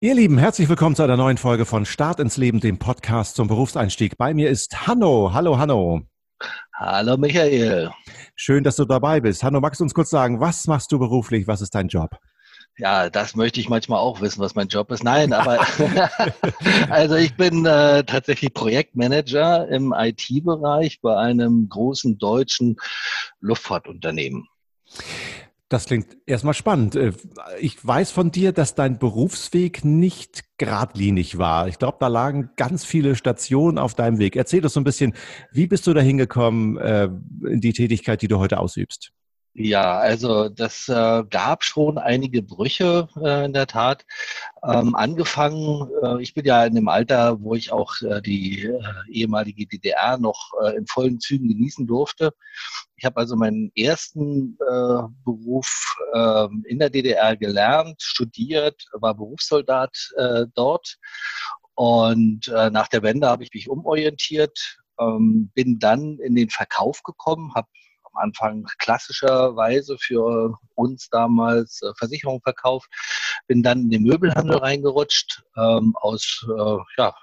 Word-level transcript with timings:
Ihr 0.00 0.14
Lieben, 0.14 0.38
herzlich 0.38 0.68
willkommen 0.68 0.94
zu 0.94 1.02
einer 1.02 1.16
neuen 1.16 1.38
Folge 1.38 1.64
von 1.64 1.84
Start 1.84 2.20
ins 2.20 2.36
Leben, 2.36 2.60
dem 2.60 2.78
Podcast 2.78 3.34
zum 3.34 3.48
Berufseinstieg. 3.48 4.16
Bei 4.16 4.32
mir 4.32 4.48
ist 4.48 4.86
Hanno. 4.86 5.32
Hallo, 5.32 5.58
Hanno. 5.58 6.02
Hallo, 6.72 7.16
Michael. 7.16 7.90
Schön, 8.36 8.62
dass 8.62 8.76
du 8.76 8.84
dabei 8.84 9.18
bist. 9.18 9.42
Hanno, 9.42 9.58
magst 9.60 9.80
du 9.80 9.82
uns 9.84 9.94
kurz 9.94 10.10
sagen, 10.10 10.38
was 10.38 10.68
machst 10.68 10.92
du 10.92 11.00
beruflich? 11.00 11.48
Was 11.48 11.62
ist 11.62 11.74
dein 11.74 11.88
Job? 11.88 12.16
Ja, 12.76 13.10
das 13.10 13.34
möchte 13.34 13.58
ich 13.58 13.68
manchmal 13.68 13.98
auch 13.98 14.20
wissen, 14.20 14.40
was 14.40 14.54
mein 14.54 14.68
Job 14.68 14.92
ist. 14.92 15.02
Nein, 15.02 15.32
aber 15.32 15.66
also 16.90 17.16
ich 17.16 17.36
bin 17.36 17.66
äh, 17.66 18.04
tatsächlich 18.04 18.54
Projektmanager 18.54 19.66
im 19.66 19.92
IT-Bereich 19.92 21.00
bei 21.00 21.16
einem 21.16 21.68
großen 21.68 22.18
deutschen 22.18 22.76
Luftfahrtunternehmen. 23.40 24.46
Das 25.68 25.84
klingt 25.84 26.16
erstmal 26.24 26.54
spannend. 26.54 26.96
Äh, 26.96 27.12
ich 27.60 27.84
weiß 27.86 28.10
von 28.10 28.30
dir, 28.30 28.52
dass 28.52 28.74
dein 28.74 28.98
Berufsweg 28.98 29.84
nicht 29.84 30.44
geradlinig 30.56 31.36
war. 31.36 31.68
Ich 31.68 31.78
glaube, 31.78 31.98
da 32.00 32.08
lagen 32.08 32.50
ganz 32.56 32.84
viele 32.84 33.14
Stationen 33.16 33.78
auf 33.78 33.94
deinem 33.94 34.18
Weg. 34.18 34.34
Erzähl 34.34 34.62
doch 34.62 34.70
so 34.70 34.80
ein 34.80 34.84
bisschen, 34.84 35.14
wie 35.52 35.66
bist 35.66 35.86
du 35.86 35.92
da 35.92 36.00
hingekommen 36.00 36.78
äh, 36.78 37.10
in 37.46 37.60
die 37.60 37.72
Tätigkeit, 37.72 38.22
die 38.22 38.28
du 38.28 38.38
heute 38.38 38.58
ausübst? 38.58 39.12
Ja, 39.60 39.98
also 39.98 40.48
das 40.48 40.88
äh, 40.88 41.24
gab 41.28 41.64
schon 41.64 41.98
einige 41.98 42.42
Brüche 42.42 43.08
äh, 43.20 43.44
in 43.44 43.52
der 43.52 43.66
Tat. 43.66 44.06
Ähm, 44.62 44.94
angefangen, 44.94 45.90
äh, 46.00 46.22
ich 46.22 46.32
bin 46.32 46.44
ja 46.44 46.64
in 46.64 46.76
dem 46.76 46.86
Alter, 46.86 47.40
wo 47.42 47.56
ich 47.56 47.72
auch 47.72 48.00
äh, 48.02 48.22
die 48.22 48.66
äh, 48.66 48.80
ehemalige 49.10 49.66
DDR 49.66 50.16
noch 50.16 50.52
äh, 50.62 50.76
in 50.76 50.86
vollen 50.86 51.18
Zügen 51.18 51.48
genießen 51.48 51.88
durfte. 51.88 52.32
Ich 52.94 53.04
habe 53.04 53.16
also 53.16 53.34
meinen 53.34 53.72
ersten 53.74 54.56
äh, 54.60 55.02
Beruf 55.24 55.96
äh, 56.12 56.46
in 56.66 56.78
der 56.78 56.90
DDR 56.90 57.36
gelernt, 57.36 58.00
studiert, 58.00 58.84
war 58.92 59.16
Berufssoldat 59.16 59.90
äh, 60.18 60.46
dort. 60.54 60.98
Und 61.74 62.46
äh, 62.46 62.70
nach 62.70 62.86
der 62.86 63.02
Wende 63.02 63.26
habe 63.28 63.42
ich 63.42 63.52
mich 63.52 63.68
umorientiert, 63.68 64.78
ähm, 65.00 65.50
bin 65.52 65.80
dann 65.80 66.20
in 66.20 66.36
den 66.36 66.48
Verkauf 66.48 67.02
gekommen, 67.02 67.54
habe 67.56 67.66
Anfang 68.14 68.66
klassischerweise 68.78 69.96
für 69.98 70.54
uns 70.74 71.08
damals 71.10 71.82
äh, 71.82 71.92
Versicherung 71.96 72.40
verkauft, 72.42 72.90
bin 73.46 73.62
dann 73.62 73.82
in 73.82 73.90
den 73.90 74.02
Möbelhandel 74.02 74.58
reingerutscht, 74.58 75.42
ähm, 75.56 75.94
aus 75.96 76.46
äh, 76.48 76.76
ja, 76.96 77.14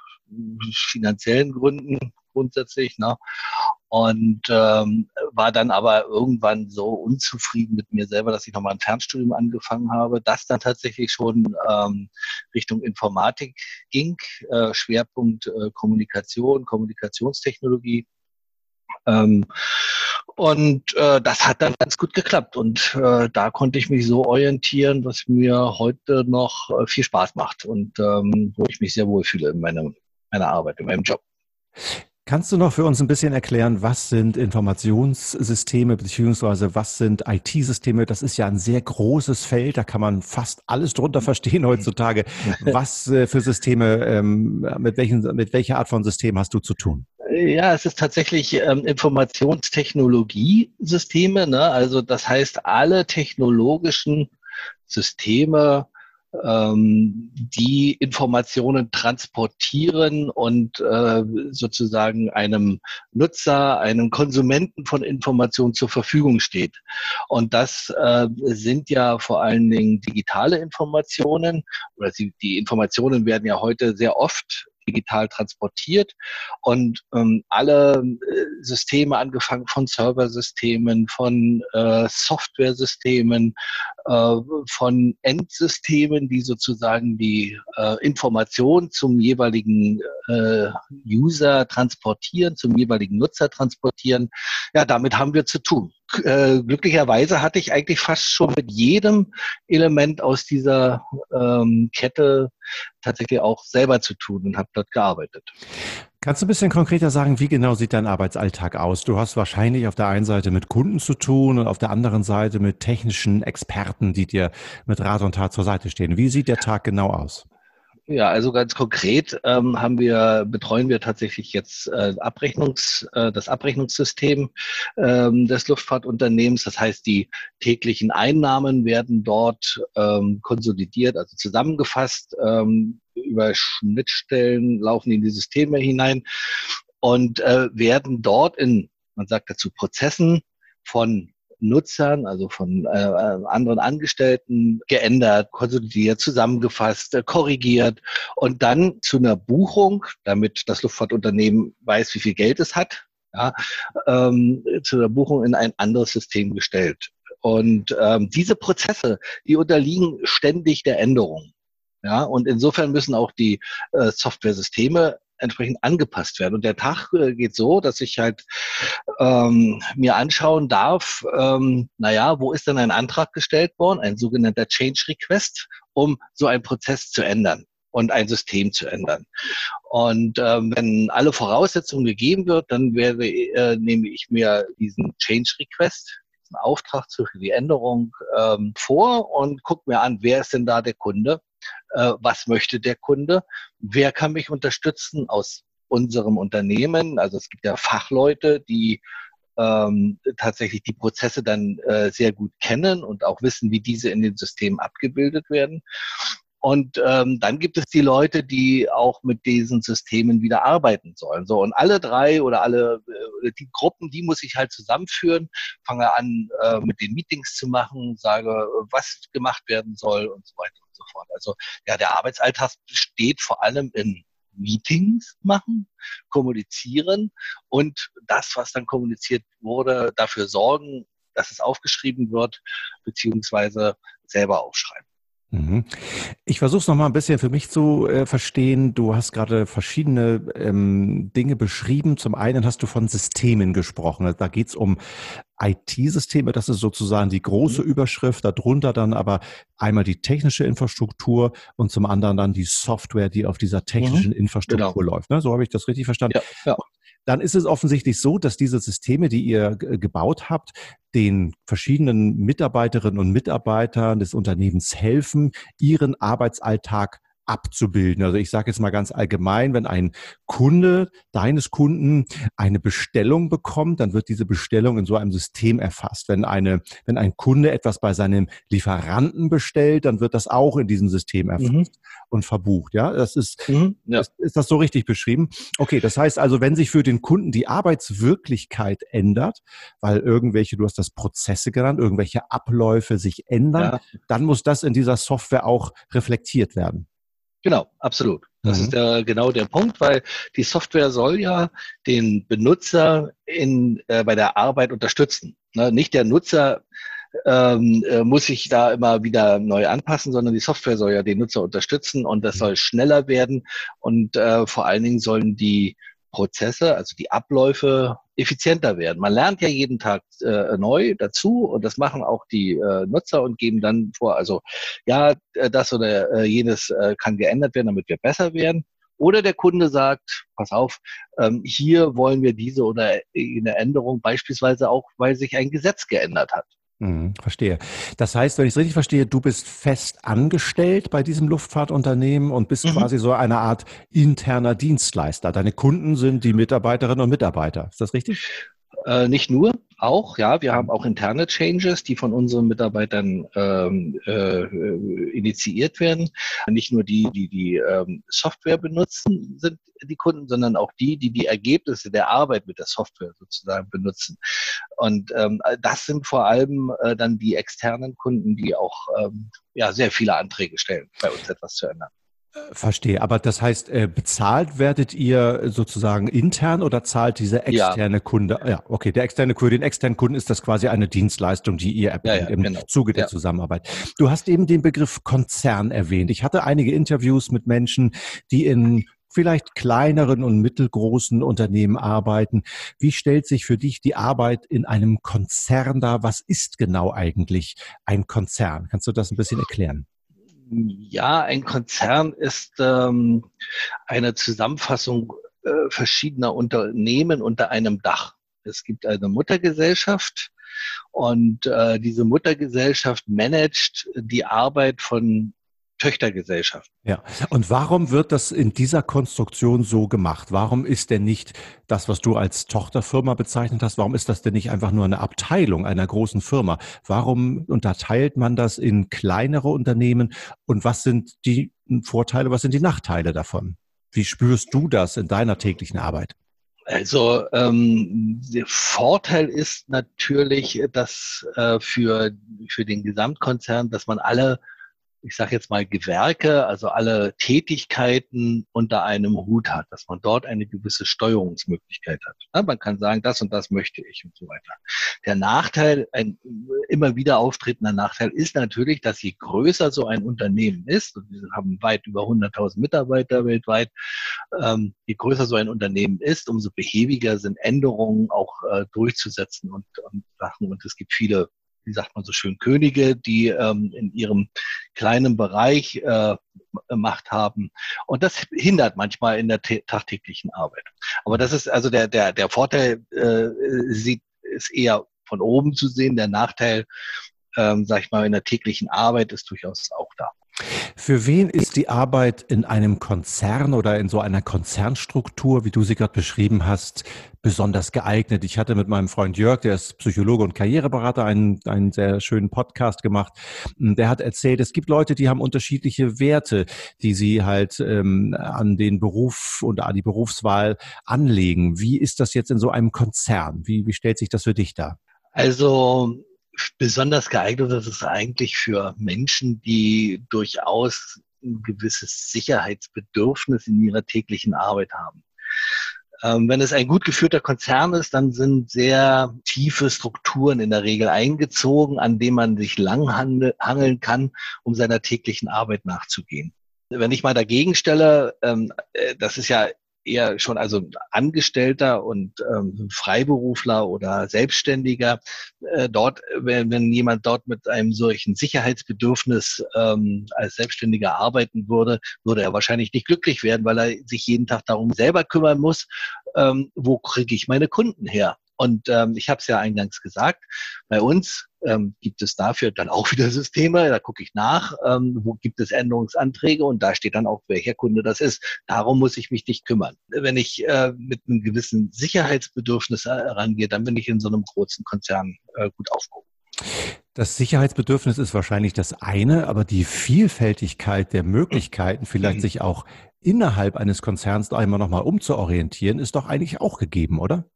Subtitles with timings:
[0.92, 3.00] finanziellen Gründen grundsätzlich.
[3.00, 3.16] Ne?
[3.88, 8.80] Und ähm, war dann aber irgendwann so unzufrieden mit mir selber, dass ich nochmal ein
[8.80, 12.10] Fernstudium angefangen habe, das dann tatsächlich schon ähm,
[12.54, 13.56] Richtung Informatik
[13.90, 14.18] ging,
[14.50, 18.06] äh, Schwerpunkt äh, Kommunikation, Kommunikationstechnologie.
[19.08, 19.46] Ähm,
[20.36, 22.58] und äh, das hat dann ganz gut geklappt.
[22.58, 27.36] Und äh, da konnte ich mich so orientieren, was mir heute noch äh, viel Spaß
[27.36, 29.92] macht und ähm, wo ich mich sehr wohlfühle in meiner,
[30.32, 31.22] meiner Arbeit, in meinem Job.
[32.28, 38.08] Kannst du noch für uns ein bisschen erklären, was sind Informationssysteme beziehungsweise was sind IT-Systeme?
[38.08, 42.26] Das ist ja ein sehr großes Feld, da kann man fast alles drunter verstehen heutzutage.
[42.62, 46.74] Was äh, für Systeme, ähm, mit, welchen, mit welcher Art von System hast du zu
[46.74, 47.06] tun?
[47.38, 51.48] Ja, es ist tatsächlich ähm, Informationstechnologiesysteme.
[51.48, 51.62] Ne?
[51.62, 54.30] Also das heißt, alle technologischen
[54.86, 55.88] Systeme,
[56.44, 62.80] ähm, die Informationen transportieren und äh, sozusagen einem
[63.12, 66.82] Nutzer, einem Konsumenten von Informationen zur Verfügung steht.
[67.28, 71.66] Und das äh, sind ja vor allen Dingen digitale Informationen
[71.98, 76.14] oder die Informationen werden ja heute sehr oft digital transportiert
[76.62, 83.54] und ähm, alle äh, Systeme, angefangen von Serversystemen, von äh, Softwaresystemen,
[84.06, 84.36] äh,
[84.70, 90.70] von Endsystemen, die sozusagen die äh, Information zum jeweiligen äh,
[91.08, 94.30] User transportieren, zum jeweiligen Nutzer transportieren.
[94.74, 95.92] Ja, damit haben wir zu tun.
[96.24, 99.34] Äh, glücklicherweise hatte ich eigentlich fast schon mit jedem
[99.68, 102.50] Element aus dieser ähm, Kette
[103.02, 105.44] tatsächlich auch selber zu tun und habe dort gearbeitet.
[106.22, 109.04] Kannst du ein bisschen konkreter sagen, wie genau sieht dein Arbeitsalltag aus?
[109.04, 112.24] Du hast wahrscheinlich auf der einen Seite mit Kunden zu tun und auf der anderen
[112.24, 114.52] Seite mit technischen Experten, die dir
[114.88, 116.18] mit Rat und Tat zur Seite stehen.
[116.18, 117.48] Wie sieht der Tag genau aus?
[118.08, 123.50] Ja, also ganz konkret ähm, haben wir, betreuen wir tatsächlich jetzt äh, Abrechnungs, äh, das
[123.50, 124.52] Abrechnungssystem
[124.98, 126.66] ähm, des Luftfahrtunternehmens.
[126.66, 127.30] Das heißt, die
[127.60, 132.36] täglichen Einnahmen werden dort ähm, konsolidiert, also zusammengefasst.
[132.46, 136.24] Ähm, über Schnittstellen laufen in die Systeme hinein
[137.00, 140.42] und äh, werden dort in, man sagt dazu, Prozessen
[140.84, 148.02] von Nutzern, also von äh, anderen Angestellten geändert, konsolidiert, zusammengefasst, äh, korrigiert
[148.36, 153.54] und dann zu einer Buchung, damit das Luftfahrtunternehmen weiß, wie viel Geld es hat, ja,
[154.08, 157.10] ähm, zu einer Buchung in ein anderes System gestellt.
[157.42, 161.52] Und ähm, diese Prozesse, die unterliegen ständig der Änderung.
[162.02, 163.60] Ja, und insofern müssen auch die
[163.92, 166.56] äh, Software-Systeme entsprechend angepasst werden.
[166.56, 168.44] Und der Tag äh, geht so, dass ich halt
[169.20, 174.68] ähm, mir anschauen darf, ähm, naja, wo ist denn ein Antrag gestellt worden, ein sogenannter
[174.68, 179.26] Change Request, um so einen Prozess zu ändern und ein System zu ändern.
[179.90, 185.54] Und ähm, wenn alle Voraussetzungen gegeben wird, dann werde, äh, nehme ich mir diesen Change
[185.60, 190.66] Request, diesen Auftrag für die Änderung ähm, vor und gucke mir an, wer ist denn
[190.66, 191.40] da der Kunde
[191.92, 193.44] äh, was möchte der Kunde,
[193.80, 197.20] wer kann mich unterstützen aus unserem Unternehmen.
[197.20, 199.02] Also es gibt ja Fachleute, die
[199.58, 204.22] ähm, tatsächlich die Prozesse dann äh, sehr gut kennen und auch wissen, wie diese in
[204.22, 205.82] den Systemen abgebildet werden.
[206.60, 211.46] Und ähm, dann gibt es die Leute, die auch mit diesen Systemen wieder arbeiten sollen.
[211.46, 213.04] So und alle drei oder alle
[213.44, 215.48] äh, die Gruppen, die muss ich halt zusammenführen,
[215.86, 218.50] fange an äh, mit den Meetings zu machen, sage,
[218.92, 221.28] was gemacht werden soll und so weiter und so fort.
[221.34, 221.56] Also
[221.88, 224.24] ja, der Arbeitsalltag besteht vor allem in
[224.58, 225.88] Meetings machen,
[226.30, 227.32] kommunizieren
[227.70, 232.62] und das, was dann kommuniziert wurde, dafür sorgen, dass es aufgeschrieben wird,
[233.04, 235.06] beziehungsweise selber aufschreiben.
[235.52, 235.86] Mhm.
[236.44, 238.94] Ich versuche es nochmal ein bisschen für mich zu äh, verstehen.
[238.94, 242.18] Du hast gerade verschiedene ähm, Dinge beschrieben.
[242.18, 244.34] Zum einen hast du von Systemen gesprochen.
[244.38, 244.98] Da geht es um
[245.62, 247.90] IT-Systeme, das ist sozusagen die große mhm.
[247.90, 249.40] Überschrift, darunter dann aber
[249.78, 254.38] einmal die technische Infrastruktur und zum anderen dann die Software, die auf dieser technischen mhm.
[254.38, 255.16] Infrastruktur genau.
[255.16, 255.30] läuft.
[255.30, 255.42] Ne?
[255.42, 256.40] So habe ich das richtig verstanden.
[256.66, 256.78] Ja, ja
[257.26, 260.72] dann ist es offensichtlich so, dass diese Systeme, die ihr gebaut habt,
[261.16, 268.24] den verschiedenen Mitarbeiterinnen und Mitarbeitern des Unternehmens helfen, ihren Arbeitsalltag abzubilden.
[268.24, 270.12] Also ich sage jetzt mal ganz allgemein, wenn ein
[270.46, 272.26] Kunde deines Kunden
[272.56, 276.28] eine Bestellung bekommt, dann wird diese Bestellung in so einem System erfasst.
[276.30, 280.88] Wenn eine, wenn ein Kunde etwas bei seinem Lieferanten bestellt, dann wird das auch in
[280.88, 281.88] diesem System erfasst mhm.
[282.30, 282.94] und verbucht.
[282.94, 284.22] Ja, das ist, mhm, ja.
[284.22, 285.50] Ist, ist das so richtig beschrieben?
[285.78, 289.60] Okay, das heißt also, wenn sich für den Kunden die Arbeitswirklichkeit ändert,
[290.02, 294.20] weil irgendwelche, du hast das Prozesse genannt, irgendwelche Abläufe sich ändern, ja.
[294.28, 297.08] dann muss das in dieser Software auch reflektiert werden.
[297.66, 298.46] Genau, absolut.
[298.62, 298.84] Das mhm.
[298.84, 300.22] ist der, genau der Punkt, weil
[300.56, 301.72] die Software soll ja
[302.06, 305.58] den Benutzer in, äh, bei der Arbeit unterstützen.
[305.74, 305.92] Ne?
[305.92, 306.84] Nicht der Nutzer
[307.48, 311.40] ähm, äh, muss sich da immer wieder neu anpassen, sondern die Software soll ja den
[311.40, 313.66] Nutzer unterstützen und das soll schneller werden
[314.00, 315.98] und äh, vor allen Dingen sollen die
[316.32, 319.20] Prozesse, also die Abläufe effizienter werden.
[319.20, 323.42] Man lernt ja jeden Tag äh, neu dazu und das machen auch die äh, Nutzer
[323.42, 324.62] und geben dann vor, also
[325.06, 328.86] ja, äh, das oder äh, jenes äh, kann geändert werden, damit wir besser werden.
[329.18, 331.00] Oder der Kunde sagt, pass auf,
[331.40, 336.52] ähm, hier wollen wir diese oder eine Änderung, beispielsweise auch, weil sich ein Gesetz geändert
[336.52, 336.66] hat.
[337.00, 337.78] Mhm, verstehe.
[338.18, 342.70] Das heißt, wenn ich es richtig verstehe, du bist fest angestellt bei diesem Luftfahrtunternehmen und
[342.70, 342.92] bist mhm.
[342.92, 345.52] quasi so eine Art interner Dienstleister.
[345.52, 347.90] Deine Kunden sind die Mitarbeiterinnen und Mitarbeiter.
[347.92, 348.50] Ist das richtig?
[349.06, 349.74] Äh, nicht nur,
[350.06, 354.64] auch, ja, wir haben auch interne Changes, die von unseren Mitarbeitern ähm, äh,
[355.38, 356.30] initiiert werden.
[356.68, 361.32] Nicht nur die, die die ähm, Software benutzen, sind die Kunden, sondern auch die, die
[361.32, 364.38] die Ergebnisse der Arbeit mit der Software sozusagen benutzen.
[364.98, 369.92] Und ähm, das sind vor allem äh, dann die externen Kunden, die auch ähm, ja,
[369.94, 372.10] sehr viele Anträge stellen, bei uns etwas zu ändern.
[372.72, 378.20] Verstehe, aber das heißt, äh, bezahlt werdet ihr sozusagen intern oder zahlt dieser externe ja.
[378.22, 378.60] Kunde?
[378.66, 382.12] Ja, okay, der externe Kunde, den externen Kunden ist das quasi eine Dienstleistung, die ihr
[382.12, 382.82] erbringt ja, ja, im genau.
[382.88, 383.90] Zuge der Zusammenarbeit.
[384.18, 386.32] Du hast eben den Begriff Konzern erwähnt.
[386.32, 388.12] Ich hatte einige Interviews mit Menschen,
[388.52, 392.64] die in vielleicht kleineren und mittelgroßen Unternehmen arbeiten.
[393.00, 396.24] Wie stellt sich für dich die Arbeit in einem Konzern dar?
[396.24, 397.76] Was ist genau eigentlich
[398.06, 398.88] ein Konzern?
[398.90, 400.08] Kannst du das ein bisschen erklären?
[400.72, 403.46] Ja, ein Konzern ist ähm,
[404.06, 405.34] eine Zusammenfassung
[405.64, 408.36] äh, verschiedener Unternehmen unter einem Dach.
[408.64, 410.52] Es gibt eine Muttergesellschaft
[411.12, 415.54] und äh, diese Muttergesellschaft managt die Arbeit von
[415.98, 416.92] Töchtergesellschaft.
[417.04, 420.52] Ja, und warum wird das in dieser Konstruktion so gemacht?
[420.52, 421.54] Warum ist denn nicht
[421.88, 425.20] das, was du als Tochterfirma bezeichnet hast, warum ist das denn nicht einfach nur eine
[425.20, 426.80] Abteilung einer großen Firma?
[427.06, 430.34] Warum unterteilt man das in kleinere Unternehmen
[430.66, 431.72] und was sind die
[432.04, 433.78] Vorteile, was sind die Nachteile davon?
[434.12, 436.34] Wie spürst du das in deiner täglichen Arbeit?
[436.86, 442.32] Also ähm, der Vorteil ist natürlich, dass äh, für,
[442.70, 444.60] für den Gesamtkonzern, dass man alle
[445.26, 450.46] ich sage jetzt mal, Gewerke, also alle Tätigkeiten unter einem Hut hat, dass man dort
[450.46, 452.36] eine gewisse Steuerungsmöglichkeit hat.
[452.54, 454.74] Ja, man kann sagen, das und das möchte ich und so weiter.
[455.26, 456.38] Der Nachteil, ein
[456.90, 461.42] immer wieder auftretender Nachteil ist natürlich, dass je größer so ein Unternehmen ist, und wir
[461.56, 463.90] haben weit über 100.000 Mitarbeiter weltweit,
[464.62, 469.86] ähm, je größer so ein Unternehmen ist, umso behäbiger sind Änderungen auch äh, durchzusetzen und,
[470.12, 470.72] und Sachen.
[470.72, 471.50] Und es gibt viele
[471.86, 474.50] wie sagt man so schön, Könige, die ähm, in ihrem
[474.94, 476.36] kleinen Bereich äh,
[476.90, 477.72] Macht haben.
[478.08, 480.84] Und das hindert manchmal in der tagtäglichen Arbeit.
[481.24, 483.50] Aber das ist also der, der, der Vorteil, äh,
[483.94, 486.16] sieht, ist eher von oben zu sehen.
[486.16, 486.86] Der Nachteil,
[487.58, 490.32] ähm, sag ich mal, in der täglichen Arbeit ist durchaus auch da.
[490.96, 495.84] Für wen ist die Arbeit in einem Konzern oder in so einer Konzernstruktur, wie du
[495.84, 497.04] sie gerade beschrieben hast,
[497.42, 498.46] besonders geeignet?
[498.46, 502.50] Ich hatte mit meinem Freund Jörg, der ist Psychologe und Karriereberater, einen, einen sehr schönen
[502.50, 503.34] Podcast gemacht.
[503.78, 506.66] Der hat erzählt, es gibt Leute, die haben unterschiedliche Werte,
[507.02, 511.80] die sie halt ähm, an den Beruf und an die Berufswahl anlegen.
[511.80, 513.64] Wie ist das jetzt in so einem Konzern?
[513.66, 515.00] Wie, wie stellt sich das für dich dar?
[515.34, 516.24] Also
[516.78, 524.54] besonders geeignet ist es eigentlich für Menschen, die durchaus ein gewisses Sicherheitsbedürfnis in ihrer täglichen
[524.54, 525.24] Arbeit haben.
[526.24, 530.84] Ähm, wenn es ein gut geführter Konzern ist, dann sind sehr tiefe Strukturen in der
[530.84, 534.32] Regel eingezogen, an denen man sich lang hangeln kann,
[534.64, 536.54] um seiner täglichen Arbeit nachzugehen.
[536.90, 539.68] Wenn ich mal dagegen stelle, ähm, äh, das ist ja
[540.06, 540.82] eher schon also
[541.12, 545.20] Angestellter und ähm, Freiberufler oder Selbstständiger
[545.74, 552.00] äh, dort, wenn, wenn jemand dort mit einem solchen Sicherheitsbedürfnis ähm, als Selbstständiger arbeiten würde,
[552.24, 555.88] würde er wahrscheinlich nicht glücklich werden, weil er sich jeden Tag darum selber kümmern muss,
[556.36, 558.38] ähm, wo kriege ich meine Kunden her?
[558.58, 560.44] Und ähm, ich habe es ja eingangs gesagt,
[560.88, 565.20] bei uns ähm, gibt es dafür dann auch wieder Systeme, da gucke ich nach, ähm,
[565.24, 568.62] wo gibt es Änderungsanträge und da steht dann auch, welcher Kunde das ist.
[568.68, 569.96] Darum muss ich mich nicht kümmern.
[570.08, 574.86] Wenn ich äh, mit einem gewissen Sicherheitsbedürfnis herangehe, dann bin ich in so einem großen
[574.86, 576.28] Konzern äh, gut aufgehoben.
[577.14, 582.42] Das Sicherheitsbedürfnis ist wahrscheinlich das eine, aber die Vielfältigkeit der Möglichkeiten, vielleicht mhm.
[582.42, 582.86] sich auch
[583.22, 587.50] innerhalb eines Konzerns da einmal nochmal umzuorientieren, ist doch eigentlich auch gegeben, oder?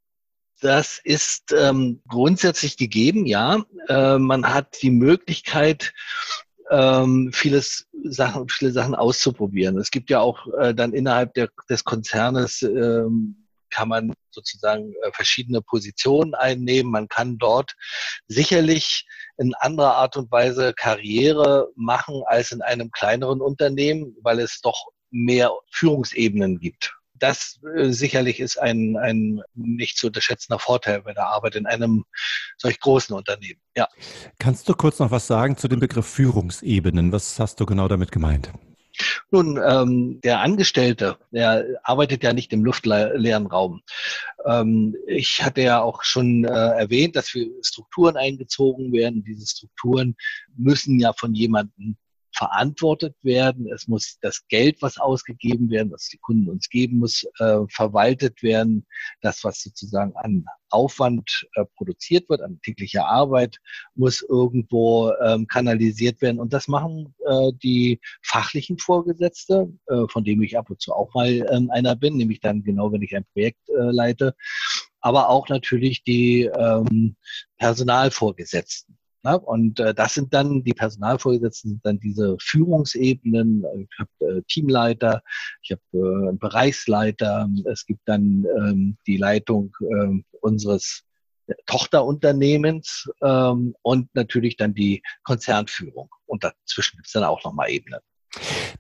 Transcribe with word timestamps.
Das 0.62 1.00
ist 1.04 1.54
ähm, 1.54 2.02
grundsätzlich 2.08 2.76
gegeben, 2.76 3.26
ja. 3.26 3.64
Äh, 3.88 4.18
man 4.18 4.54
hat 4.54 4.82
die 4.82 4.92
Möglichkeit, 4.92 5.94
ähm, 6.70 7.32
vieles 7.34 7.88
Sachen, 8.04 8.48
viele 8.50 8.72
Sachen 8.72 8.94
auszuprobieren. 8.94 9.78
Es 9.78 9.90
gibt 9.90 10.10
ja 10.10 10.20
auch 10.20 10.48
äh, 10.60 10.74
dann 10.74 10.94
innerhalb 10.94 11.34
der, 11.34 11.50
des 11.70 11.84
Konzernes 11.84 12.62
ähm, 12.62 13.48
kann 13.70 13.88
man 13.88 14.14
sozusagen 14.32 14.94
äh, 15.04 15.12
verschiedene 15.14 15.62
Positionen 15.62 16.34
einnehmen. 16.34 16.92
Man 16.92 17.08
kann 17.08 17.38
dort 17.38 17.74
sicherlich 18.28 19.08
in 19.38 19.54
anderer 19.56 19.96
Art 19.96 20.18
und 20.18 20.32
Weise 20.32 20.74
Karriere 20.74 21.70
machen 21.76 22.22
als 22.26 22.52
in 22.52 22.62
einem 22.62 22.92
kleineren 22.92 23.42
Unternehmen, 23.42 24.16
weil 24.22 24.40
es 24.40 24.60
doch 24.62 24.90
mehr 25.12 25.52
Führungsebenen 25.72 26.60
gibt 26.60 26.99
das 27.20 27.60
äh, 27.76 27.90
sicherlich 27.90 28.40
ist 28.40 28.58
ein, 28.58 28.98
ein 28.98 29.42
nicht 29.54 29.98
zu 29.98 30.08
unterschätzender 30.08 30.60
Vorteil 30.60 31.02
bei 31.02 31.14
der 31.14 31.28
Arbeit 31.28 31.56
in 31.56 31.66
einem 31.66 32.06
solch 32.58 32.80
großen 32.80 33.16
Unternehmen. 33.16 33.60
Ja. 33.76 33.88
Kannst 34.40 34.68
du 34.70 34.74
kurz 34.74 35.00
noch 35.00 35.12
was 35.12 35.28
sagen 35.28 35.58
zu 35.58 35.68
dem 35.68 35.80
Begriff 35.80 36.08
Führungsebenen? 36.08 37.12
Was 37.12 37.40
hast 37.40 37.60
du 37.60 37.66
genau 37.66 37.88
damit 37.88 38.12
gemeint? 38.12 38.52
Nun, 39.32 39.60
ähm, 39.64 40.20
der 40.24 40.42
Angestellte, 40.42 41.18
der 41.32 41.66
arbeitet 41.84 42.24
ja 42.24 42.34
nicht 42.34 42.52
im 42.52 42.66
luftleeren 42.66 43.48
Raum. 43.48 43.82
Ähm, 44.46 44.96
ich 45.08 45.44
hatte 45.44 45.62
ja 45.62 45.82
auch 45.82 46.04
schon 46.04 46.44
äh, 46.44 46.50
erwähnt, 46.50 47.16
dass 47.16 47.34
wir 47.34 47.48
Strukturen 47.62 48.18
eingezogen 48.18 48.92
werden. 48.92 49.24
Diese 49.24 49.48
Strukturen 49.48 50.16
müssen 50.58 51.00
ja 51.00 51.14
von 51.14 51.34
jemandem 51.34 51.98
verantwortet 52.40 53.18
werden. 53.22 53.68
Es 53.68 53.90
muss 53.90 54.18
das 54.22 54.48
Geld, 54.48 54.82
was 54.82 54.98
ausgegeben 54.98 55.70
werden, 55.70 55.92
was 55.92 56.08
die 56.08 56.20
Kunden 56.20 56.50
uns 56.50 56.70
geben, 56.70 57.00
muss 57.00 57.26
äh, 57.40 57.60
verwaltet 57.70 58.42
werden. 58.42 58.88
Das, 59.22 59.44
was 59.44 59.62
sozusagen 59.62 60.16
an 60.16 60.46
Aufwand 60.70 61.48
äh, 61.56 61.66
produziert 61.76 62.30
wird, 62.30 62.42
an 62.42 62.62
täglicher 62.62 63.06
Arbeit, 63.08 63.58
muss 63.94 64.22
irgendwo 64.22 65.12
ähm, 65.22 65.48
kanalisiert 65.48 66.22
werden. 66.22 66.40
Und 66.40 66.54
das 66.54 66.70
machen 66.70 67.14
äh, 67.26 67.52
die 67.62 68.00
fachlichen 68.24 68.78
Vorgesetzte, 68.78 69.68
äh, 69.88 70.06
von 70.08 70.24
dem 70.24 70.42
ich 70.42 70.58
ab 70.58 70.70
und 70.70 70.80
zu 70.80 70.94
auch 70.94 71.14
mal 71.14 71.46
ähm, 71.52 71.70
einer 71.72 71.98
bin, 71.98 72.16
nämlich 72.16 72.40
dann 72.40 72.64
genau, 72.64 72.94
wenn 72.94 73.02
ich 73.02 73.18
ein 73.18 73.26
Projekt 73.34 73.68
äh, 73.68 73.92
leite, 73.92 74.34
aber 75.02 75.28
auch 75.28 75.50
natürlich 75.50 76.04
die 76.04 76.44
ähm, 76.44 77.18
Personalvorgesetzten. 77.58 78.99
Na, 79.22 79.36
und 79.36 79.80
äh, 79.82 79.94
das 79.94 80.14
sind 80.14 80.34
dann 80.34 80.64
die 80.64 80.74
Personalvorgesetzten, 80.74 81.72
sind 81.72 81.86
dann 81.86 82.00
diese 82.00 82.38
Führungsebenen. 82.40 83.66
Ich 83.82 84.00
habe 84.00 84.38
äh, 84.38 84.42
Teamleiter, 84.48 85.22
ich 85.62 85.72
habe 85.72 86.30
äh, 86.30 86.38
Bereichsleiter, 86.38 87.50
es 87.66 87.86
gibt 87.86 88.02
dann 88.06 88.46
ähm, 88.58 88.98
die 89.08 89.18
Leitung 89.18 89.76
äh, 89.82 90.22
unseres 90.40 91.04
Tochterunternehmens 91.66 93.10
ähm, 93.22 93.76
und 93.82 94.14
natürlich 94.16 94.56
dann 94.56 94.74
die 94.74 95.02
Konzernführung. 95.24 96.10
Und 96.26 96.44
dazwischen 96.44 96.98
gibt 96.98 97.08
es 97.08 97.14
dann 97.14 97.24
auch 97.24 97.44
nochmal 97.44 97.70
Ebenen. 97.72 98.00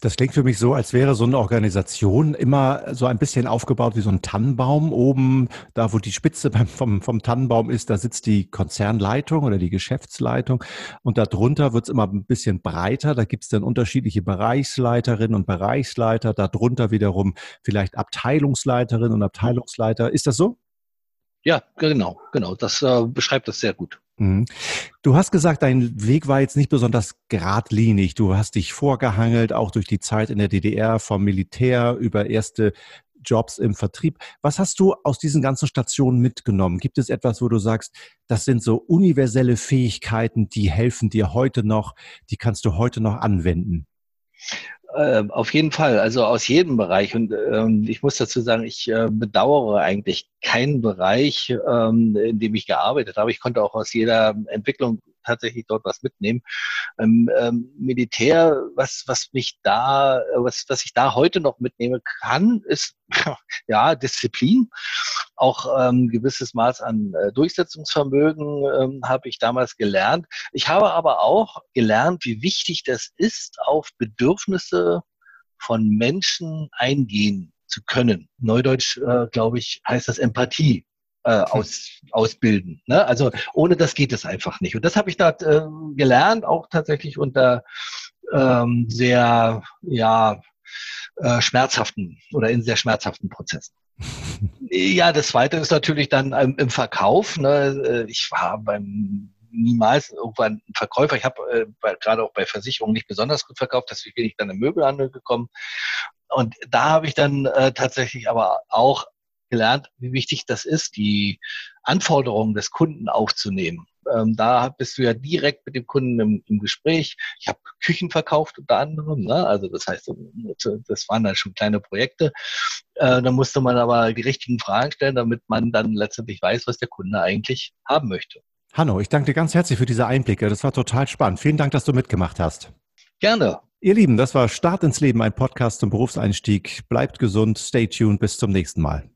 Das 0.01 0.15
klingt 0.15 0.33
für 0.33 0.43
mich 0.43 0.57
so, 0.57 0.73
als 0.73 0.93
wäre 0.93 1.13
so 1.13 1.25
eine 1.25 1.37
Organisation 1.37 2.33
immer 2.33 2.83
so 2.93 3.05
ein 3.05 3.17
bisschen 3.17 3.47
aufgebaut 3.47 3.97
wie 3.97 4.01
so 4.01 4.09
ein 4.09 4.21
Tannenbaum. 4.21 4.93
Oben, 4.93 5.49
da 5.73 5.91
wo 5.91 5.99
die 5.99 6.13
Spitze 6.13 6.51
vom, 6.67 7.01
vom 7.01 7.21
Tannenbaum 7.21 7.69
ist, 7.69 7.89
da 7.89 7.97
sitzt 7.97 8.25
die 8.25 8.49
Konzernleitung 8.49 9.43
oder 9.43 9.57
die 9.57 9.69
Geschäftsleitung. 9.69 10.63
Und 11.03 11.17
darunter 11.17 11.73
wird 11.73 11.83
es 11.83 11.89
immer 11.89 12.07
ein 12.07 12.23
bisschen 12.23 12.61
breiter. 12.61 13.13
Da 13.13 13.25
gibt 13.25 13.43
es 13.43 13.49
dann 13.49 13.63
unterschiedliche 13.63 14.21
Bereichsleiterinnen 14.21 15.35
und 15.35 15.45
Bereichsleiter. 15.45 16.33
Darunter 16.33 16.91
wiederum 16.91 17.33
vielleicht 17.61 17.97
Abteilungsleiterinnen 17.97 19.13
und 19.13 19.23
Abteilungsleiter. 19.23 20.13
Ist 20.13 20.27
das 20.27 20.37
so? 20.37 20.57
Ja, 21.43 21.63
genau, 21.77 22.21
genau. 22.31 22.55
Das 22.55 22.81
äh, 22.81 23.05
beschreibt 23.05 23.47
das 23.47 23.59
sehr 23.59 23.73
gut. 23.73 23.99
Mhm. 24.19 24.45
Du 25.01 25.15
hast 25.15 25.31
gesagt, 25.31 25.63
dein 25.63 26.05
Weg 26.05 26.27
war 26.27 26.41
jetzt 26.41 26.57
nicht 26.57 26.69
besonders 26.69 27.15
geradlinig. 27.29 28.15
Du 28.15 28.35
hast 28.35 28.55
dich 28.55 28.73
vorgehangelt, 28.73 29.53
auch 29.53 29.71
durch 29.71 29.87
die 29.87 29.99
Zeit 29.99 30.29
in 30.29 30.37
der 30.37 30.49
DDR, 30.49 30.99
vom 30.99 31.23
Militär 31.23 31.95
über 31.99 32.29
erste 32.29 32.73
Jobs 33.23 33.57
im 33.57 33.75
Vertrieb. 33.75 34.17
Was 34.41 34.59
hast 34.59 34.79
du 34.79 34.95
aus 35.03 35.19
diesen 35.19 35.41
ganzen 35.41 35.67
Stationen 35.67 36.19
mitgenommen? 36.19 36.79
Gibt 36.79 36.97
es 36.97 37.09
etwas, 37.09 37.41
wo 37.41 37.49
du 37.49 37.59
sagst, 37.59 37.93
das 38.27 38.45
sind 38.45 38.63
so 38.63 38.75
universelle 38.75 39.57
Fähigkeiten, 39.57 40.49
die 40.49 40.71
helfen 40.71 41.09
dir 41.09 41.33
heute 41.33 41.63
noch, 41.63 41.95
die 42.29 42.37
kannst 42.37 42.65
du 42.65 42.75
heute 42.75 43.01
noch 43.01 43.15
anwenden? 43.15 43.85
Äh, 44.95 45.23
auf 45.29 45.53
jeden 45.53 45.71
Fall, 45.71 45.99
also 45.99 46.25
aus 46.25 46.47
jedem 46.47 46.75
Bereich. 46.77 47.15
Und 47.15 47.31
ähm, 47.31 47.85
ich 47.87 48.01
muss 48.01 48.17
dazu 48.17 48.41
sagen, 48.41 48.63
ich 48.63 48.87
äh, 48.89 49.07
bedauere 49.11 49.79
eigentlich 49.81 50.27
keinen 50.41 50.81
Bereich, 50.81 51.55
ähm, 51.67 52.15
in 52.15 52.39
dem 52.39 52.55
ich 52.55 52.65
gearbeitet 52.65 53.17
habe. 53.17 53.29
Ich 53.31 53.39
konnte 53.39 53.63
auch 53.63 53.75
aus 53.75 53.93
jeder 53.93 54.35
Entwicklung 54.47 54.99
tatsächlich 55.29 55.65
dort 55.67 55.85
was 55.85 56.01
mitnehmen. 56.01 56.41
Ähm, 56.99 57.29
ähm, 57.37 57.71
Militär, 57.77 58.61
was, 58.75 59.03
was 59.07 59.29
mich 59.31 59.59
da, 59.63 60.21
was, 60.35 60.65
was 60.67 60.83
ich 60.85 60.93
da 60.93 61.15
heute 61.15 61.39
noch 61.39 61.59
mitnehmen 61.59 62.01
kann, 62.21 62.61
ist 62.67 62.95
ja 63.67 63.95
Disziplin. 63.95 64.69
Auch 65.35 65.67
ähm, 65.79 66.09
gewisses 66.09 66.53
Maß 66.53 66.81
an 66.81 67.13
äh, 67.13 67.31
Durchsetzungsvermögen 67.31 68.65
ähm, 68.79 69.01
habe 69.05 69.29
ich 69.29 69.39
damals 69.39 69.77
gelernt. 69.77 70.25
Ich 70.51 70.67
habe 70.67 70.91
aber 70.91 71.21
auch 71.21 71.61
gelernt, 71.73 72.25
wie 72.25 72.41
wichtig 72.41 72.83
das 72.83 73.11
ist, 73.17 73.57
auf 73.65 73.89
Bedürfnisse 73.97 75.01
von 75.61 75.87
Menschen 75.89 76.69
eingehen 76.73 77.53
zu 77.67 77.81
können. 77.85 78.27
Neudeutsch, 78.39 78.97
äh, 78.97 79.27
glaube 79.31 79.59
ich, 79.59 79.81
heißt 79.87 80.07
das 80.07 80.17
Empathie 80.17 80.85
äh, 81.29 81.43
aus, 81.51 82.01
ausbilden. 82.11 82.81
Ne? 82.87 83.05
Also 83.05 83.29
ohne 83.53 83.75
das 83.75 83.93
geht 83.93 84.11
es 84.13 84.25
einfach 84.25 84.61
nicht. 84.61 84.75
Und 84.75 84.83
das 84.83 84.95
habe 84.95 85.11
ich 85.11 85.17
da 85.17 85.29
äh, 85.29 85.67
gelernt, 85.95 86.43
auch 86.43 86.67
tatsächlich 86.69 87.19
unter 87.19 87.63
ähm, 88.33 88.85
sehr 88.89 89.61
ja, 89.81 90.41
äh, 91.17 91.41
schmerzhaften 91.41 92.17
oder 92.33 92.49
in 92.49 92.63
sehr 92.63 92.77
schmerzhaften 92.77 93.29
Prozessen. 93.29 93.75
ja, 94.71 95.11
das 95.11 95.27
Zweite 95.27 95.57
ist 95.57 95.71
natürlich 95.71 96.09
dann 96.09 96.33
ähm, 96.33 96.55
im 96.57 96.69
Verkauf. 96.71 97.37
Ne? 97.37 98.05
Äh, 98.07 98.09
ich 98.09 98.27
war 98.31 98.57
beim 98.57 99.31
niemals 99.51 100.09
irgendwann 100.09 100.61
ein 100.67 100.73
Verkäufer. 100.75 101.15
Ich 101.15 101.25
habe 101.25 101.67
äh, 101.83 101.95
gerade 102.01 102.23
auch 102.23 102.33
bei 102.33 102.45
Versicherungen 102.45 102.93
nicht 102.93 103.07
besonders 103.07 103.45
gut 103.45 103.57
verkauft, 103.57 103.89
deswegen 103.91 104.15
bin 104.15 104.25
ich 104.25 104.35
dann 104.37 104.49
im 104.49 104.57
Möbelhandel 104.57 105.11
gekommen. 105.11 105.49
Und 106.29 106.55
da 106.69 106.85
habe 106.85 107.07
ich 107.07 107.13
dann 107.13 107.45
äh, 107.45 107.71
tatsächlich 107.71 108.29
aber 108.29 108.61
auch 108.69 109.05
gelernt, 109.49 109.89
wie 109.97 110.13
wichtig 110.13 110.45
das 110.45 110.65
ist, 110.65 110.95
die 110.95 111.39
Anforderungen 111.83 112.53
des 112.53 112.71
Kunden 112.71 113.09
aufzunehmen. 113.09 113.87
Ähm, 114.13 114.35
da 114.35 114.69
bist 114.69 114.97
du 114.97 115.03
ja 115.03 115.13
direkt 115.13 115.65
mit 115.65 115.75
dem 115.75 115.85
Kunden 115.85 116.19
im, 116.19 116.43
im 116.47 116.59
Gespräch. 116.59 117.15
Ich 117.39 117.47
habe 117.47 117.59
Küchen 117.83 118.09
verkauft 118.09 118.59
unter 118.59 118.77
anderem. 118.77 119.21
Ne? 119.21 119.45
Also 119.45 119.67
das 119.67 119.87
heißt, 119.87 120.11
das 120.87 121.09
waren 121.09 121.23
dann 121.23 121.35
schon 121.35 121.53
kleine 121.53 121.79
Projekte. 121.79 122.31
Äh, 122.95 123.21
da 123.21 123.31
musste 123.31 123.61
man 123.61 123.77
aber 123.77 124.13
die 124.13 124.21
richtigen 124.21 124.59
Fragen 124.59 124.91
stellen, 124.91 125.15
damit 125.15 125.41
man 125.47 125.71
dann 125.71 125.93
letztendlich 125.93 126.41
weiß, 126.41 126.67
was 126.67 126.77
der 126.77 126.87
Kunde 126.87 127.21
eigentlich 127.21 127.73
haben 127.87 128.09
möchte. 128.09 128.41
Hanno, 128.73 128.99
ich 128.99 129.09
danke 129.09 129.27
dir 129.27 129.33
ganz 129.33 129.55
herzlich 129.55 129.79
für 129.79 129.85
diese 129.85 130.05
Einblicke. 130.05 130.49
Das 130.49 130.63
war 130.63 130.71
total 130.71 131.07
spannend. 131.07 131.39
Vielen 131.39 131.57
Dank, 131.57 131.71
dass 131.71 131.85
du 131.85 131.93
mitgemacht 131.93 132.39
hast. 132.39 132.71
Gerne. 133.19 133.59
Ihr 133.81 133.93
Lieben, 133.93 134.17
das 134.17 134.35
war 134.35 134.49
Start 134.49 134.83
ins 134.83 134.99
Leben, 134.99 135.21
ein 135.21 135.33
Podcast 135.33 135.79
zum 135.79 135.89
Berufseinstieg. 135.89 136.87
Bleibt 136.89 137.17
gesund, 137.17 137.57
stay 137.57 137.87
tuned, 137.87 138.19
bis 138.19 138.37
zum 138.37 138.51
nächsten 138.51 138.81
Mal. 138.81 139.09